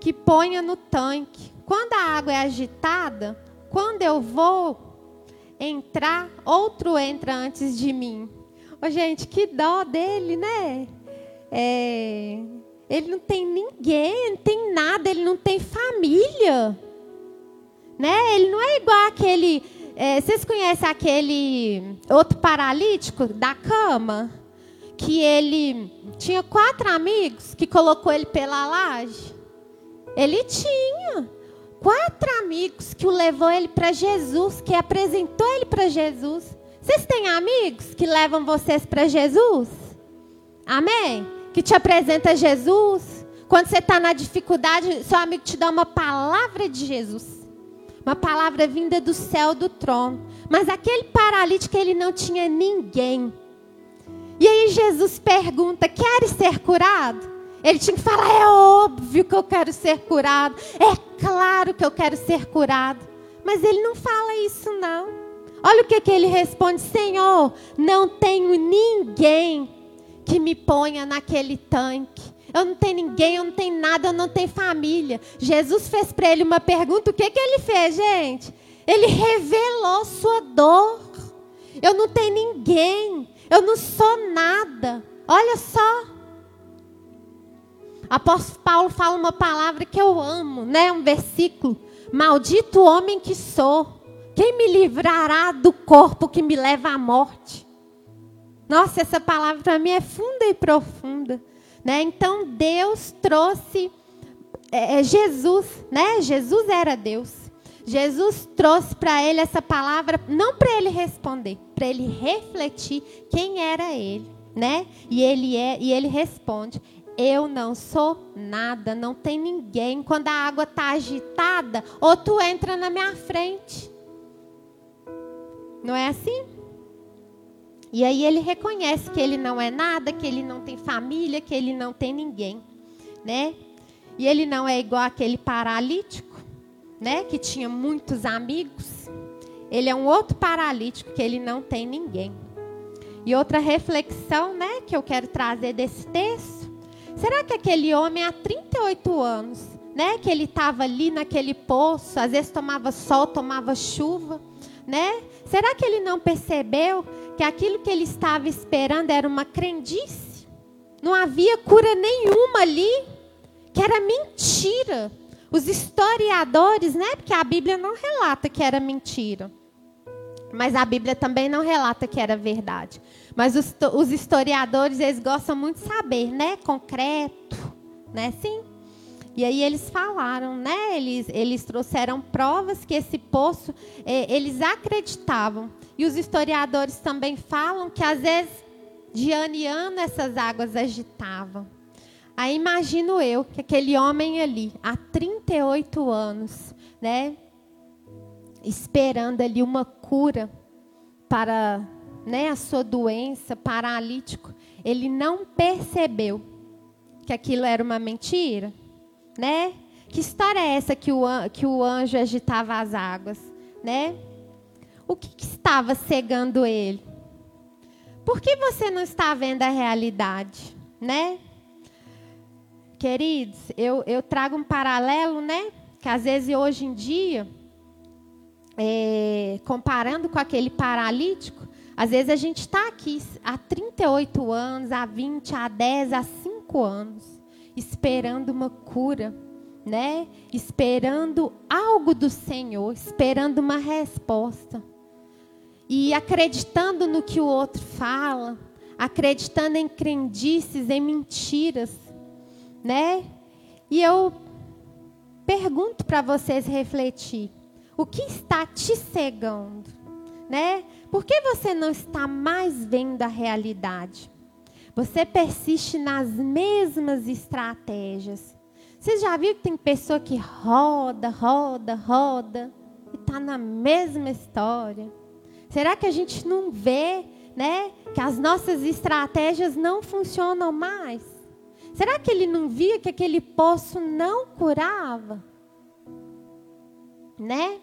que 0.06 0.12
ponha 0.12 0.62
no 0.62 0.76
tanque. 0.76 1.50
Quando 1.64 1.94
a 1.94 2.16
água 2.16 2.32
é 2.32 2.36
agitada, 2.36 3.36
quando 3.68 4.02
eu 4.02 4.20
vou 4.20 4.78
entrar, 5.58 6.30
outro 6.44 6.96
entra 6.96 7.34
antes 7.34 7.76
de 7.76 7.92
mim. 7.92 8.28
Ô, 8.80 8.88
gente, 8.88 9.26
que 9.26 9.48
dó 9.48 9.82
dele, 9.82 10.36
né? 10.36 10.86
É, 11.50 12.38
ele 12.88 13.10
não 13.10 13.18
tem 13.18 13.44
ninguém, 13.44 14.30
não 14.30 14.36
tem 14.36 14.72
nada, 14.72 15.10
ele 15.10 15.24
não 15.24 15.36
tem 15.36 15.58
família. 15.58 16.78
Né? 17.98 18.36
Ele 18.36 18.48
não 18.52 18.62
é 18.62 18.76
igual 18.76 19.08
aquele 19.08 19.60
é, 19.96 20.20
vocês 20.20 20.44
conhecem 20.44 20.88
aquele 20.88 21.98
outro 22.08 22.38
paralítico 22.38 23.26
da 23.26 23.56
cama? 23.56 24.30
Que 24.96 25.20
ele 25.20 25.90
tinha 26.16 26.44
quatro 26.44 26.88
amigos 26.88 27.56
que 27.56 27.66
colocou 27.66 28.12
ele 28.12 28.26
pela 28.26 28.68
laje? 28.68 29.34
Ele 30.16 30.42
tinha 30.44 31.28
quatro 31.80 32.28
amigos 32.40 32.94
que 32.94 33.06
o 33.06 33.10
levou 33.10 33.50
ele 33.50 33.68
para 33.68 33.92
Jesus, 33.92 34.60
que 34.60 34.74
apresentou 34.74 35.46
ele 35.54 35.66
para 35.66 35.88
Jesus. 35.88 36.56
Vocês 36.80 37.04
têm 37.06 37.28
amigos 37.28 37.94
que 37.94 38.06
levam 38.06 38.44
vocês 38.44 38.86
para 38.86 39.06
Jesus? 39.06 39.68
Amém? 40.64 41.26
Que 41.52 41.62
te 41.62 41.74
apresenta 41.74 42.34
Jesus? 42.34 43.26
Quando 43.48 43.68
você 43.68 43.78
está 43.78 44.00
na 44.00 44.12
dificuldade, 44.12 45.04
seu 45.04 45.18
amigo 45.18 45.44
te 45.44 45.56
dá 45.56 45.70
uma 45.70 45.86
palavra 45.86 46.68
de 46.68 46.86
Jesus 46.86 47.36
uma 48.06 48.14
palavra 48.14 48.68
vinda 48.68 49.00
do 49.00 49.12
céu 49.12 49.52
do 49.52 49.68
trono. 49.68 50.24
Mas 50.48 50.68
aquele 50.68 51.04
paralítico, 51.04 51.76
ele 51.76 51.92
não 51.92 52.12
tinha 52.12 52.48
ninguém. 52.48 53.34
E 54.38 54.46
aí 54.46 54.68
Jesus 54.68 55.18
pergunta: 55.18 55.88
Queres 55.88 56.30
ser 56.30 56.60
curado? 56.60 57.35
Ele 57.66 57.78
tinha 57.78 57.96
que 57.96 58.02
falar: 58.02 58.28
É 58.28 58.46
óbvio 58.46 59.24
que 59.24 59.34
eu 59.34 59.42
quero 59.42 59.72
ser 59.72 59.98
curado. 60.00 60.54
É 60.78 60.96
claro 61.20 61.74
que 61.74 61.84
eu 61.84 61.90
quero 61.90 62.16
ser 62.16 62.46
curado. 62.46 63.00
Mas 63.44 63.62
ele 63.62 63.82
não 63.82 63.94
fala 63.94 64.34
isso, 64.36 64.70
não. 64.72 65.08
Olha 65.62 65.82
o 65.82 65.86
que, 65.86 66.00
que 66.00 66.10
ele 66.10 66.26
responde: 66.26 66.80
Senhor, 66.80 67.52
não 67.76 68.08
tenho 68.08 68.54
ninguém 68.56 69.68
que 70.24 70.38
me 70.38 70.54
ponha 70.54 71.04
naquele 71.04 71.56
tanque 71.56 72.36
eu 72.56 72.64
não 72.64 72.74
tenho 72.74 72.96
ninguém, 72.96 73.36
eu 73.36 73.44
não 73.44 73.52
tenho 73.52 73.78
nada, 73.78 74.08
eu 74.08 74.12
não 74.14 74.30
tenho 74.30 74.48
família. 74.48 75.20
Jesus 75.38 75.88
fez 75.88 76.10
para 76.10 76.32
ele 76.32 76.42
uma 76.42 76.58
pergunta, 76.58 77.10
o 77.10 77.14
que, 77.14 77.28
que 77.28 77.38
ele 77.38 77.58
fez, 77.58 77.96
gente? 77.96 78.54
Ele 78.86 79.08
revelou 79.08 80.06
sua 80.06 80.40
dor. 80.40 81.00
Eu 81.82 81.92
não 81.92 82.08
tenho 82.08 82.32
ninguém, 82.32 83.28
eu 83.50 83.60
não 83.60 83.76
sou 83.76 84.32
nada. 84.32 85.04
Olha 85.28 85.58
só. 85.58 86.15
Apóstolo 88.08 88.60
Paulo 88.62 88.90
fala 88.90 89.16
uma 89.16 89.32
palavra 89.32 89.84
que 89.84 90.00
eu 90.00 90.18
amo, 90.20 90.64
né? 90.64 90.92
Um 90.92 91.02
versículo. 91.02 91.76
Maldito 92.12 92.82
homem 92.82 93.18
que 93.20 93.34
sou. 93.34 94.00
Quem 94.34 94.56
me 94.56 94.68
livrará 94.68 95.52
do 95.52 95.72
corpo 95.72 96.28
que 96.28 96.42
me 96.42 96.56
leva 96.56 96.90
à 96.90 96.98
morte? 96.98 97.66
Nossa, 98.68 99.00
essa 99.00 99.20
palavra 99.20 99.62
para 99.62 99.78
mim 99.78 99.90
é 99.90 100.00
funda 100.00 100.44
e 100.46 100.54
profunda. 100.54 101.40
Né? 101.84 102.02
Então 102.02 102.46
Deus 102.46 103.14
trouxe 103.22 103.90
é, 104.72 104.98
é 104.98 105.02
Jesus, 105.02 105.66
né? 105.90 106.20
Jesus 106.20 106.68
era 106.68 106.96
Deus. 106.96 107.32
Jesus 107.86 108.48
trouxe 108.56 108.96
para 108.96 109.22
ele 109.22 109.40
essa 109.40 109.62
palavra 109.62 110.20
não 110.28 110.56
para 110.56 110.76
ele 110.76 110.88
responder, 110.88 111.56
para 111.74 111.86
ele 111.86 112.08
refletir 112.08 113.00
quem 113.30 113.60
era 113.60 113.94
ele, 113.94 114.28
né? 114.56 114.86
E 115.08 115.22
ele 115.22 115.56
é 115.56 115.78
e 115.80 115.92
ele 115.92 116.08
responde: 116.08 116.82
eu 117.16 117.48
não 117.48 117.74
sou 117.74 118.32
nada, 118.34 118.94
não 118.94 119.14
tem 119.14 119.38
ninguém. 119.38 120.02
Quando 120.02 120.28
a 120.28 120.32
água 120.32 120.64
está 120.64 120.90
agitada, 120.90 121.82
ou 122.00 122.16
tu 122.16 122.40
entra 122.40 122.76
na 122.76 122.90
minha 122.90 123.14
frente. 123.16 123.90
Não 125.82 125.94
é 125.94 126.08
assim? 126.08 126.44
E 127.92 128.04
aí 128.04 128.24
ele 128.24 128.40
reconhece 128.40 129.10
que 129.10 129.20
ele 129.20 129.36
não 129.36 129.60
é 129.60 129.70
nada, 129.70 130.12
que 130.12 130.26
ele 130.26 130.42
não 130.42 130.60
tem 130.60 130.76
família, 130.76 131.40
que 131.40 131.54
ele 131.54 131.72
não 131.72 131.92
tem 131.92 132.12
ninguém, 132.12 132.62
né? 133.24 133.54
E 134.18 134.26
ele 134.26 134.44
não 134.44 134.68
é 134.68 134.78
igual 134.78 135.02
aquele 135.02 135.38
paralítico, 135.38 136.36
né, 137.00 137.24
que 137.24 137.38
tinha 137.38 137.68
muitos 137.68 138.24
amigos. 138.24 139.08
Ele 139.70 139.88
é 139.88 139.94
um 139.94 140.06
outro 140.06 140.36
paralítico 140.36 141.12
que 141.12 141.22
ele 141.22 141.38
não 141.38 141.60
tem 141.60 141.86
ninguém. 141.86 142.32
E 143.24 143.34
outra 143.34 143.58
reflexão, 143.58 144.54
né, 144.54 144.80
que 144.86 144.96
eu 144.96 145.02
quero 145.02 145.26
trazer 145.26 145.72
desse 145.72 146.06
texto. 146.06 146.55
Será 147.16 147.42
que 147.42 147.54
aquele 147.54 147.94
homem 147.94 148.24
há 148.24 148.32
38 148.32 149.20
anos, 149.20 149.58
né, 149.94 150.18
que 150.18 150.30
ele 150.30 150.44
estava 150.44 150.82
ali 150.84 151.10
naquele 151.10 151.54
poço, 151.54 152.20
às 152.20 152.30
vezes 152.30 152.50
tomava 152.50 152.92
sol, 152.92 153.26
tomava 153.26 153.74
chuva, 153.74 154.40
né? 154.86 155.22
Será 155.46 155.74
que 155.74 155.84
ele 155.84 156.00
não 156.00 156.20
percebeu 156.20 157.04
que 157.36 157.42
aquilo 157.42 157.78
que 157.78 157.90
ele 157.90 158.04
estava 158.04 158.48
esperando 158.48 159.10
era 159.10 159.26
uma 159.26 159.44
crendice? 159.44 160.46
Não 161.02 161.14
havia 161.14 161.56
cura 161.58 161.94
nenhuma 161.94 162.60
ali, 162.60 163.04
que 163.72 163.82
era 163.82 164.00
mentira. 164.00 165.10
Os 165.50 165.66
historiadores, 165.66 166.94
né? 166.94 167.16
Porque 167.16 167.32
a 167.32 167.42
Bíblia 167.42 167.78
não 167.78 167.94
relata 167.94 168.48
que 168.48 168.62
era 168.62 168.78
mentira. 168.78 169.50
Mas 170.52 170.74
a 170.74 170.84
Bíblia 170.84 171.14
também 171.14 171.48
não 171.48 171.62
relata 171.62 172.06
que 172.06 172.20
era 172.20 172.36
verdade. 172.36 173.00
Mas 173.34 173.56
os, 173.56 173.74
os 173.92 174.10
historiadores, 174.10 175.00
eles 175.00 175.18
gostam 175.18 175.54
muito 175.54 175.80
de 175.80 175.86
saber, 175.86 176.30
né? 176.30 176.56
Concreto, 176.58 177.56
né? 178.12 178.32
Sim. 178.40 178.62
E 179.36 179.44
aí 179.44 179.62
eles 179.62 179.90
falaram, 179.90 180.56
né? 180.56 180.96
Eles, 180.96 181.28
eles 181.28 181.62
trouxeram 181.62 182.20
provas 182.20 182.86
que 182.86 182.94
esse 182.94 183.18
poço, 183.18 183.74
eh, 184.06 184.34
eles 184.34 184.62
acreditavam. 184.62 185.70
E 185.98 186.06
os 186.06 186.16
historiadores 186.16 186.96
também 186.96 187.36
falam 187.36 187.90
que 187.90 188.02
às 188.02 188.20
vezes, 188.20 188.64
de 189.12 189.32
ano 189.32 189.54
em 189.54 189.66
ano, 189.66 190.00
essas 190.00 190.38
águas 190.38 190.74
agitavam. 190.74 191.66
Aí 192.34 192.54
imagino 192.54 193.20
eu 193.20 193.44
que 193.44 193.60
aquele 193.60 193.96
homem 193.96 194.40
ali, 194.40 194.72
há 194.82 194.96
38 194.96 196.10
anos, 196.10 196.74
né? 197.00 197.36
Esperando 198.66 199.40
ali 199.40 199.62
uma 199.62 199.84
cura 199.84 200.50
para 201.28 201.80
né, 202.26 202.48
a 202.48 202.56
sua 202.56 202.82
doença, 202.82 203.54
paralítico, 203.54 204.52
ele 204.84 205.08
não 205.08 205.46
percebeu 205.46 206.40
que 207.24 207.32
aquilo 207.32 207.64
era 207.64 207.82
uma 207.82 207.98
mentira 207.98 208.72
né? 209.38 209.74
Que 210.08 210.20
história 210.20 210.60
é 210.60 210.76
essa 210.76 210.94
que 210.94 211.12
o, 211.12 211.24
que 211.52 211.66
o 211.66 211.82
anjo 211.82 212.16
agitava 212.16 212.78
as 212.80 212.94
águas, 212.94 213.38
né? 213.82 214.14
O 215.06 215.14
que, 215.14 215.28
que 215.28 215.44
estava 215.44 215.94
cegando 215.94 216.64
ele? 216.64 217.04
Por 218.24 218.40
que 218.40 218.56
você 218.56 218.90
não 218.90 219.02
está 219.02 219.34
vendo 219.34 219.62
a 219.62 219.68
realidade, 219.68 220.76
né? 221.00 221.38
Queridos, 222.98 223.58
eu, 223.76 224.02
eu 224.06 224.22
trago 224.22 224.56
um 224.56 224.64
paralelo, 224.64 225.40
né? 225.40 225.70
Que 226.00 226.08
às 226.08 226.24
vezes 226.24 226.54
hoje 226.54 226.86
em 226.86 226.94
dia, 226.94 227.46
é, 228.76 229.60
comparando 229.64 230.28
com 230.28 230.38
aquele 230.38 230.70
paralítico, 230.70 231.66
às 231.96 232.10
vezes 232.10 232.30
a 232.30 232.36
gente 232.36 232.60
está 232.60 232.88
aqui 232.88 233.22
há 233.42 233.56
38 233.56 234.52
anos, 234.52 234.92
há 234.92 235.06
20, 235.06 235.54
há 235.54 235.68
10, 235.68 236.12
há 236.12 236.22
5 236.22 236.82
anos 236.82 237.36
esperando 237.76 238.48
uma 238.48 238.70
cura, 238.70 239.36
né? 239.84 240.26
Esperando 240.52 241.52
algo 241.68 242.14
do 242.14 242.30
Senhor, 242.30 242.92
esperando 242.92 243.58
uma 243.58 243.76
resposta. 243.76 244.82
E 245.88 246.12
acreditando 246.14 247.06
no 247.06 247.22
que 247.22 247.40
o 247.40 247.46
outro 247.46 247.82
fala, 247.82 248.58
acreditando 248.98 249.76
em 249.76 249.86
crendices, 249.86 250.88
em 250.90 251.00
mentiras, 251.00 251.94
né? 252.82 253.24
E 253.90 254.02
eu 254.02 254.32
pergunto 255.44 256.04
para 256.04 256.22
vocês 256.22 256.66
refletir: 256.66 257.52
o 257.96 258.04
que 258.04 258.22
está 258.22 258.66
te 258.66 258.94
cegando, 258.94 259.90
né? 260.48 260.84
Por 261.10 261.24
que 261.24 261.40
você 261.40 261.72
não 261.72 261.90
está 261.90 262.28
mais 262.28 262.84
vendo 262.84 263.22
a 263.22 263.26
realidade? 263.26 264.30
Você 264.94 265.24
persiste 265.24 265.98
nas 265.98 266.28
mesmas 266.28 267.28
estratégias. 267.28 268.56
Você 268.98 269.18
já 269.18 269.36
viu 269.36 269.54
que 269.54 269.62
tem 269.62 269.76
pessoa 269.76 270.18
que 270.18 270.36
roda, 270.36 271.28
roda, 271.28 271.94
roda 271.94 272.72
e 273.12 273.16
está 273.16 273.38
na 273.38 273.58
mesma 273.58 274.30
história? 274.30 275.12
Será 275.68 275.96
que 275.96 276.06
a 276.06 276.10
gente 276.10 276.46
não 276.46 276.70
vê, 276.70 277.24
né, 277.54 277.92
que 278.14 278.20
as 278.20 278.38
nossas 278.38 278.82
estratégias 278.82 279.76
não 279.76 280.02
funcionam 280.02 280.72
mais? 280.72 281.22
Será 281.94 282.18
que 282.18 282.30
ele 282.30 282.46
não 282.46 282.68
via 282.68 282.98
que 282.98 283.08
aquele 283.08 283.40
poço 283.40 284.00
não 284.00 284.46
curava? 284.46 285.42
Né? 287.38 287.80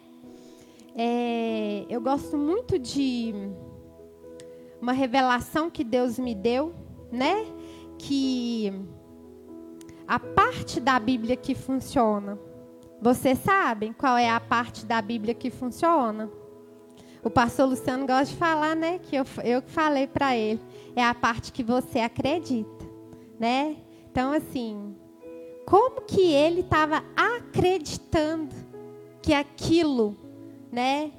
É, 0.95 1.85
eu 1.89 1.99
gosto 2.01 2.37
muito 2.37 2.77
de 2.77 3.33
uma 4.81 4.91
revelação 4.91 5.69
que 5.69 5.83
Deus 5.83 6.19
me 6.19 6.35
deu 6.35 6.73
né? 7.13 7.45
Que 7.99 8.73
a 10.07 10.19
parte 10.19 10.79
da 10.79 10.99
Bíblia 10.99 11.35
que 11.35 11.53
funciona. 11.53 12.37
Vocês 12.99 13.37
sabem 13.39 13.93
qual 13.93 14.17
é 14.17 14.29
a 14.29 14.39
parte 14.39 14.85
da 14.85 15.01
Bíblia 15.01 15.33
que 15.33 15.49
funciona? 15.49 16.29
O 17.23 17.29
pastor 17.29 17.69
Luciano 17.69 18.05
gosta 18.05 18.25
de 18.25 18.35
falar, 18.35 18.75
né? 18.75 18.99
Que 18.99 19.15
eu, 19.15 19.25
eu 19.43 19.61
falei 19.61 20.07
para 20.07 20.35
ele. 20.35 20.59
É 20.95 21.03
a 21.03 21.13
parte 21.13 21.51
que 21.51 21.63
você 21.63 21.99
acredita, 21.99 22.85
né? 23.39 23.77
Então, 24.11 24.31
assim, 24.33 24.95
como 25.65 26.01
que 26.01 26.33
ele 26.33 26.61
estava 26.61 27.03
acreditando 27.15 28.53
que 29.21 29.33
aquilo, 29.33 30.17
né, 30.73 31.11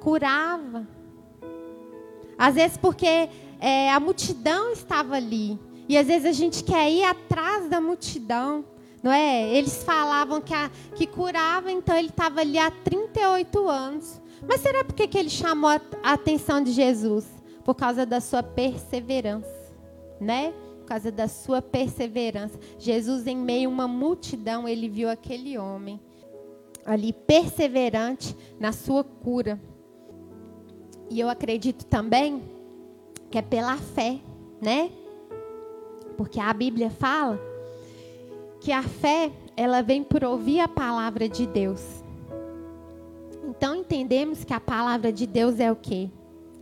curava? 0.00 0.86
Às 2.36 2.54
vezes 2.54 2.76
porque 2.76 3.28
é, 3.58 3.90
a 3.90 3.98
multidão 3.98 4.72
estava 4.72 5.16
ali. 5.16 5.58
E 5.88 5.96
às 5.96 6.06
vezes 6.06 6.26
a 6.26 6.32
gente 6.32 6.62
quer 6.62 6.90
ir 6.90 7.02
atrás 7.04 7.68
da 7.70 7.80
multidão. 7.80 8.64
Não 9.02 9.10
é? 9.10 9.48
Eles 9.48 9.82
falavam 9.82 10.40
que, 10.40 10.54
a, 10.54 10.70
que 10.94 11.06
curava, 11.06 11.72
então 11.72 11.96
ele 11.96 12.08
estava 12.08 12.40
ali 12.40 12.58
há 12.58 12.70
38 12.70 13.68
anos. 13.68 14.20
Mas 14.46 14.60
será 14.60 14.84
porque 14.84 15.08
que 15.08 15.18
ele 15.18 15.30
chamou 15.30 15.70
a, 15.70 15.80
atenção 16.02 16.62
de 16.62 16.70
Jesus? 16.72 17.26
Por 17.64 17.74
causa 17.74 18.04
da 18.04 18.20
sua 18.20 18.42
perseverança, 18.42 19.72
né? 20.20 20.52
Por 20.80 20.86
causa 20.86 21.10
da 21.10 21.28
sua 21.28 21.62
perseverança. 21.62 22.58
Jesus, 22.78 23.26
em 23.26 23.36
meio 23.36 23.70
a 23.70 23.72
uma 23.72 23.88
multidão, 23.88 24.68
ele 24.68 24.88
viu 24.88 25.08
aquele 25.08 25.56
homem 25.56 26.00
ali 26.84 27.12
perseverante 27.12 28.36
na 28.58 28.72
sua 28.72 29.04
cura. 29.04 29.60
E 31.10 31.20
eu 31.20 31.28
acredito 31.28 31.84
também 31.86 32.42
que 33.30 33.38
é 33.38 33.42
pela 33.42 33.76
fé, 33.76 34.18
né? 34.60 34.90
Porque 36.16 36.38
a 36.40 36.52
Bíblia 36.52 36.90
fala 36.90 37.40
que 38.60 38.70
a 38.70 38.82
fé, 38.82 39.32
ela 39.56 39.82
vem 39.82 40.04
por 40.04 40.22
ouvir 40.22 40.60
a 40.60 40.68
palavra 40.68 41.28
de 41.28 41.46
Deus. 41.46 42.02
Então 43.44 43.74
entendemos 43.74 44.44
que 44.44 44.54
a 44.54 44.60
palavra 44.60 45.12
de 45.12 45.26
Deus 45.26 45.58
é 45.58 45.70
o 45.70 45.76
quê? 45.76 46.08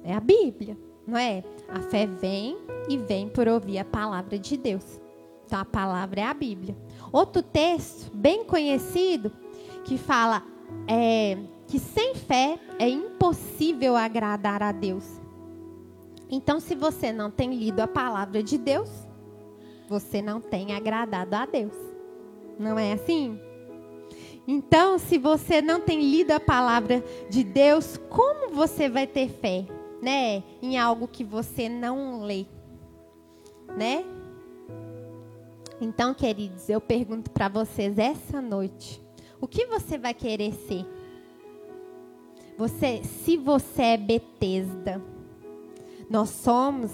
É 0.03 0.15
a 0.15 0.21
Bíblia, 0.21 0.77
não 1.07 1.19
é? 1.19 1.45
A 1.69 1.81
fé 1.81 2.07
vem 2.07 2.57
e 2.89 2.97
vem 2.97 3.29
por 3.29 3.47
ouvir 3.47 3.79
a 3.79 3.85
palavra 3.85 4.39
de 4.39 4.57
Deus. 4.57 5.01
Então 5.45 5.61
a 5.61 5.65
palavra 5.65 6.21
é 6.21 6.25
a 6.25 6.35
Bíblia. 6.35 6.77
Outro 7.13 7.43
texto 7.43 8.11
bem 8.15 8.45
conhecido 8.45 9.31
que 9.85 9.99
fala 9.99 10.43
é, 10.87 11.39
que 11.67 11.79
sem 11.79 12.15
fé 12.15 12.59
é 12.79 12.89
impossível 12.89 13.97
agradar 13.97 14.63
a 14.63 14.73
Deus. 14.73 15.21
Então, 16.31 16.61
se 16.61 16.75
você 16.75 17.13
não 17.13 17.31
tem 17.31 17.55
lido 17.55 17.81
a 17.81 17.89
palavra 17.89 18.43
de 18.43 18.57
Deus, 18.57 18.91
você 19.89 20.23
não 20.23 20.41
tem 20.41 20.73
agradado 20.73 21.35
a 21.35 21.45
Deus. 21.45 21.75
Não 22.59 22.79
é 22.79 22.93
assim? 22.93 23.39
Então, 24.47 24.99
se 24.99 25.19
você 25.19 25.61
não 25.61 25.81
tem 25.81 26.01
lido 26.01 26.31
a 26.33 26.41
palavra 26.41 27.05
de 27.29 27.43
Deus, 27.43 27.97
como 28.09 28.55
você 28.55 28.89
vai 28.89 29.07
ter 29.07 29.29
fé, 29.29 29.67
né, 30.03 30.43
em 30.63 30.79
algo 30.79 31.07
que 31.07 31.25
você 31.25 31.69
não 31.69 32.23
lê, 32.23 32.47
né? 33.77 34.05
Então, 35.81 36.13
queridos, 36.13 36.69
eu 36.69 36.81
pergunto 36.81 37.31
para 37.31 37.49
vocês 37.49 37.99
essa 37.99 38.41
noite: 38.41 39.03
o 39.41 39.49
que 39.49 39.67
você 39.67 39.97
vai 39.97 40.15
querer 40.15 40.53
ser? 40.53 40.87
Você, 42.59 43.03
se 43.03 43.37
você 43.37 43.83
é 43.83 43.97
Betesda, 43.97 45.03
nós 46.11 46.29
somos 46.29 46.91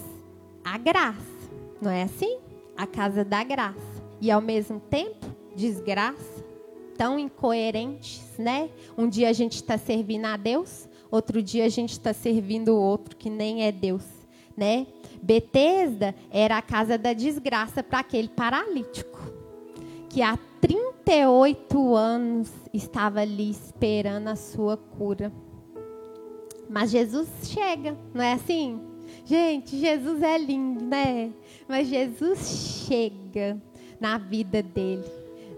a 0.63 0.77
graça, 0.77 1.51
não 1.81 1.91
é 1.91 2.03
assim? 2.03 2.37
A 2.77 2.87
casa 2.87 3.25
da 3.25 3.43
graça. 3.43 3.97
E 4.21 4.31
ao 4.31 4.41
mesmo 4.41 4.79
tempo, 4.79 5.25
desgraça, 5.55 6.45
tão 6.97 7.19
incoerentes, 7.19 8.23
né? 8.37 8.69
Um 8.97 9.09
dia 9.09 9.29
a 9.29 9.33
gente 9.33 9.55
está 9.55 9.77
servindo 9.77 10.25
a 10.25 10.37
Deus, 10.37 10.87
outro 11.11 11.41
dia 11.41 11.65
a 11.65 11.69
gente 11.69 11.91
está 11.91 12.13
servindo 12.13 12.69
o 12.69 12.81
outro 12.81 13.15
que 13.15 13.29
nem 13.29 13.63
é 13.63 13.71
Deus, 13.71 14.05
né? 14.55 14.87
Betesda 15.21 16.15
era 16.31 16.57
a 16.57 16.61
casa 16.61 16.97
da 16.97 17.11
desgraça 17.11 17.83
para 17.83 17.99
aquele 17.99 18.29
paralítico 18.29 19.19
que 20.09 20.21
há 20.21 20.37
38 21.07 21.95
anos 21.95 22.51
estava 22.73 23.21
ali 23.21 23.49
esperando 23.49 24.27
a 24.27 24.35
sua 24.35 24.75
cura. 24.75 25.31
Mas 26.69 26.91
Jesus 26.91 27.29
chega, 27.45 27.97
não 28.13 28.21
é 28.21 28.33
assim? 28.33 28.77
Gente, 29.23 29.77
Jesus 29.77 30.21
é 30.21 30.37
lindo, 30.37 30.83
né? 30.83 31.31
Mas 31.65 31.87
Jesus 31.87 32.85
chega 32.85 33.57
na 34.01 34.17
vida 34.17 34.61
dele, 34.61 35.05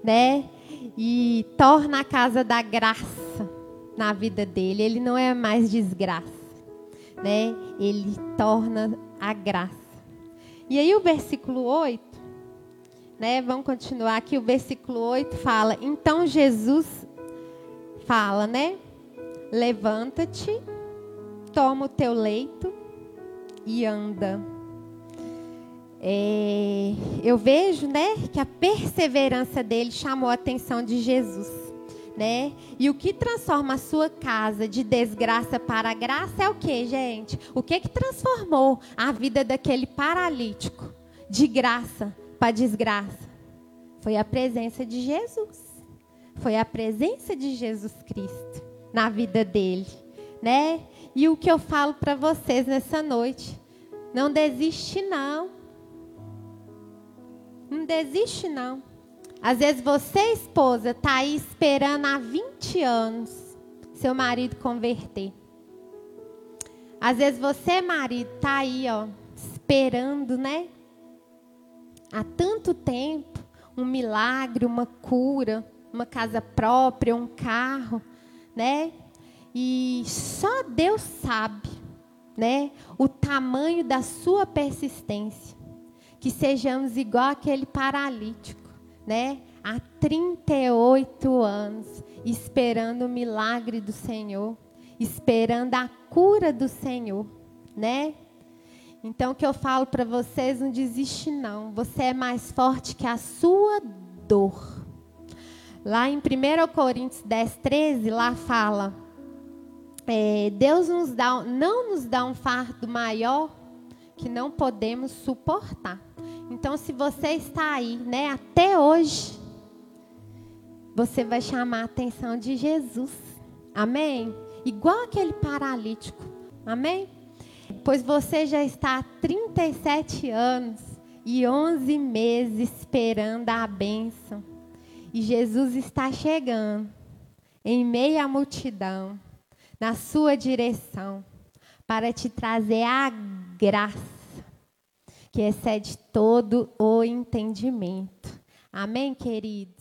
né? 0.04 0.48
E 0.96 1.44
torna 1.58 2.02
a 2.02 2.04
casa 2.04 2.44
da 2.44 2.62
graça 2.62 3.50
na 3.98 4.14
vida 4.14 4.46
dele. 4.46 4.84
Ele 4.84 5.00
não 5.00 5.18
é 5.18 5.34
mais 5.34 5.72
desgraça, 5.72 6.30
né? 7.24 7.56
Ele 7.80 8.16
torna 8.38 8.96
a 9.20 9.34
graça. 9.34 9.74
E 10.70 10.78
aí 10.78 10.94
o 10.94 11.00
versículo 11.00 11.64
8, 11.64 12.09
né? 13.20 13.42
Vamos 13.42 13.66
continuar 13.66 14.18
aqui. 14.18 14.38
O 14.38 14.42
versículo 14.42 15.00
8 15.00 15.36
fala: 15.38 15.78
Então 15.82 16.26
Jesus 16.26 16.88
fala, 18.06 18.48
né? 18.48 18.78
Levanta-te 19.52 20.62
toma 21.50 21.86
o 21.86 21.90
teu 21.90 22.14
leito 22.14 22.74
e 23.66 23.86
anda. 23.86 24.40
É, 26.02 26.94
eu 27.24 27.38
vejo, 27.38 27.88
né, 27.88 28.16
que 28.32 28.40
a 28.40 28.46
perseverança 28.46 29.62
dele 29.62 29.92
chamou 29.92 30.30
a 30.30 30.34
atenção 30.34 30.82
de 30.82 31.02
Jesus, 31.02 31.52
né? 32.16 32.54
E 32.80 32.90
o 32.90 32.94
que 32.94 33.12
transforma 33.12 33.74
a 33.74 33.78
sua 33.78 34.10
casa 34.10 34.68
de 34.68 34.82
desgraça 34.82 35.60
para 35.60 35.94
graça 35.94 36.44
é 36.44 36.50
o 36.50 36.56
que, 36.56 36.86
gente? 36.86 37.38
O 37.54 37.62
que 37.62 37.82
que 37.82 37.90
transformou 37.90 38.80
a 38.96 39.12
vida 39.12 39.44
daquele 39.44 39.86
paralítico 39.86 40.94
de 41.30 41.46
graça 41.48 42.16
para 42.40 42.52
desgraça? 42.52 43.30
Foi 44.02 44.16
a 44.16 44.24
presença 44.24 44.86
de 44.86 45.02
Jesus. 45.02 45.68
Foi 46.38 46.56
a 46.56 46.64
presença 46.64 47.36
de 47.36 47.56
Jesus 47.56 47.94
Cristo 48.04 48.64
na 48.94 49.10
vida 49.10 49.44
dele, 49.44 49.86
né? 50.42 50.80
E 51.14 51.28
o 51.28 51.36
que 51.36 51.52
eu 51.52 51.60
falo 51.60 51.94
para 51.94 52.16
vocês 52.16 52.66
nessa 52.66 53.04
noite, 53.04 53.60
não 54.14 54.32
desiste 54.32 55.02
não. 55.02 55.50
Não 57.70 57.86
desiste 57.86 58.48
não. 58.48 58.82
Às 59.42 59.60
vezes 59.60 59.82
você, 59.82 60.34
esposa, 60.34 60.92
está 60.92 61.18
aí 61.18 61.36
esperando 61.36 62.06
há 62.06 62.18
20 62.18 62.82
anos 62.84 63.50
seu 64.00 64.14
marido 64.14 64.56
converter. 64.56 65.34
Às 67.02 67.18
vezes 67.18 67.40
você, 67.40 67.82
marido, 67.82 68.30
está 68.36 68.60
aí, 68.60 68.86
ó, 68.90 69.08
esperando, 69.36 70.38
né? 70.38 70.68
Há 72.12 72.24
tanto 72.24 72.74
tempo, 72.74 73.40
um 73.78 73.86
milagre, 73.86 74.66
uma 74.66 74.86
cura, 74.86 75.66
uma 75.94 76.06
casa 76.06 76.42
própria, 76.42 77.16
um 77.16 77.28
carro, 77.28 78.02
né? 78.56 78.92
E 79.54 80.04
só 80.06 80.64
Deus 80.64 81.02
sabe, 81.02 81.70
né, 82.38 82.72
o 82.98 83.08
tamanho 83.08 83.84
da 83.84 84.02
sua 84.02 84.46
persistência. 84.46 85.58
Que 86.20 86.30
sejamos 86.30 86.98
igual 86.98 87.30
aquele 87.30 87.66
paralítico, 87.66 88.70
né? 89.08 89.42
Há 89.64 89.80
38 90.00 91.42
anos 91.42 92.04
esperando 92.26 93.04
o 93.04 93.10
milagre 93.10 93.80
do 93.80 93.92
Senhor, 93.92 94.58
esperando 95.00 95.76
a 95.76 95.90
cura 96.10 96.52
do 96.52 96.68
Senhor, 96.68 97.26
né? 97.76 98.14
Então, 99.04 99.32
o 99.32 99.36
que 99.36 99.46
eu 99.46 99.54
falo 99.54 99.86
para 99.86 100.04
vocês, 100.04 100.60
não 100.60 100.72
desiste 100.72 101.32
não. 101.32 101.72
Você 101.72 102.04
é 102.04 102.14
mais 102.14 102.52
forte 102.52 102.96
que 102.96 103.08
a 103.08 103.18
sua 103.18 103.82
dor. 104.28 104.86
Lá 105.86 106.10
em 106.10 106.18
1 106.18 106.22
Coríntios 106.74 107.24
10, 107.24 107.56
13, 107.58 108.10
lá 108.10 108.36
fala 108.36 108.94
é, 110.12 110.50
Deus 110.50 110.90
nos 110.90 111.12
dá, 111.12 111.44
não 111.44 111.92
nos 111.92 112.06
dá 112.06 112.26
um 112.26 112.34
fardo 112.34 112.88
maior 112.88 113.52
que 114.18 114.28
não 114.28 114.50
podemos 114.50 115.12
suportar. 115.12 116.02
Então, 116.50 116.76
se 116.76 116.92
você 116.92 117.34
está 117.34 117.76
aí, 117.76 117.96
né, 117.96 118.32
até 118.32 118.80
hoje, 118.80 119.40
você 120.96 121.24
vai 121.24 121.42
chamar 121.42 121.82
a 121.82 121.86
atenção 121.86 122.38
de 122.38 122.58
Jesus. 122.58 123.12
Amém? 123.74 124.36
Igual 124.66 125.04
aquele 125.04 125.32
paralítico. 125.32 126.24
Amém? 126.66 127.08
Pois 127.90 128.04
você 128.04 128.46
já 128.46 128.64
está 128.64 129.00
há 129.00 129.04
37 129.20 130.30
anos 130.30 130.80
e 131.26 131.48
11 131.48 131.98
meses 131.98 132.70
esperando 132.70 133.50
a 133.50 133.66
bênção. 133.66 134.44
E 135.12 135.24
Jesus 135.24 135.76
está 135.76 136.12
chegando 136.12 136.88
em 137.66 137.84
meio 137.84 138.24
à 138.24 138.28
multidão 138.28 139.20
na 139.80 139.96
sua 139.96 140.38
direção 140.38 141.26
para 141.88 142.14
te 142.14 142.30
trazer 142.30 142.84
a 142.84 143.10
graça 143.58 143.98
que 145.32 145.42
excede 145.42 145.98
todo 146.14 146.72
o 146.78 147.04
entendimento. 147.04 148.40
Amém, 148.72 149.16
queridos? 149.16 149.79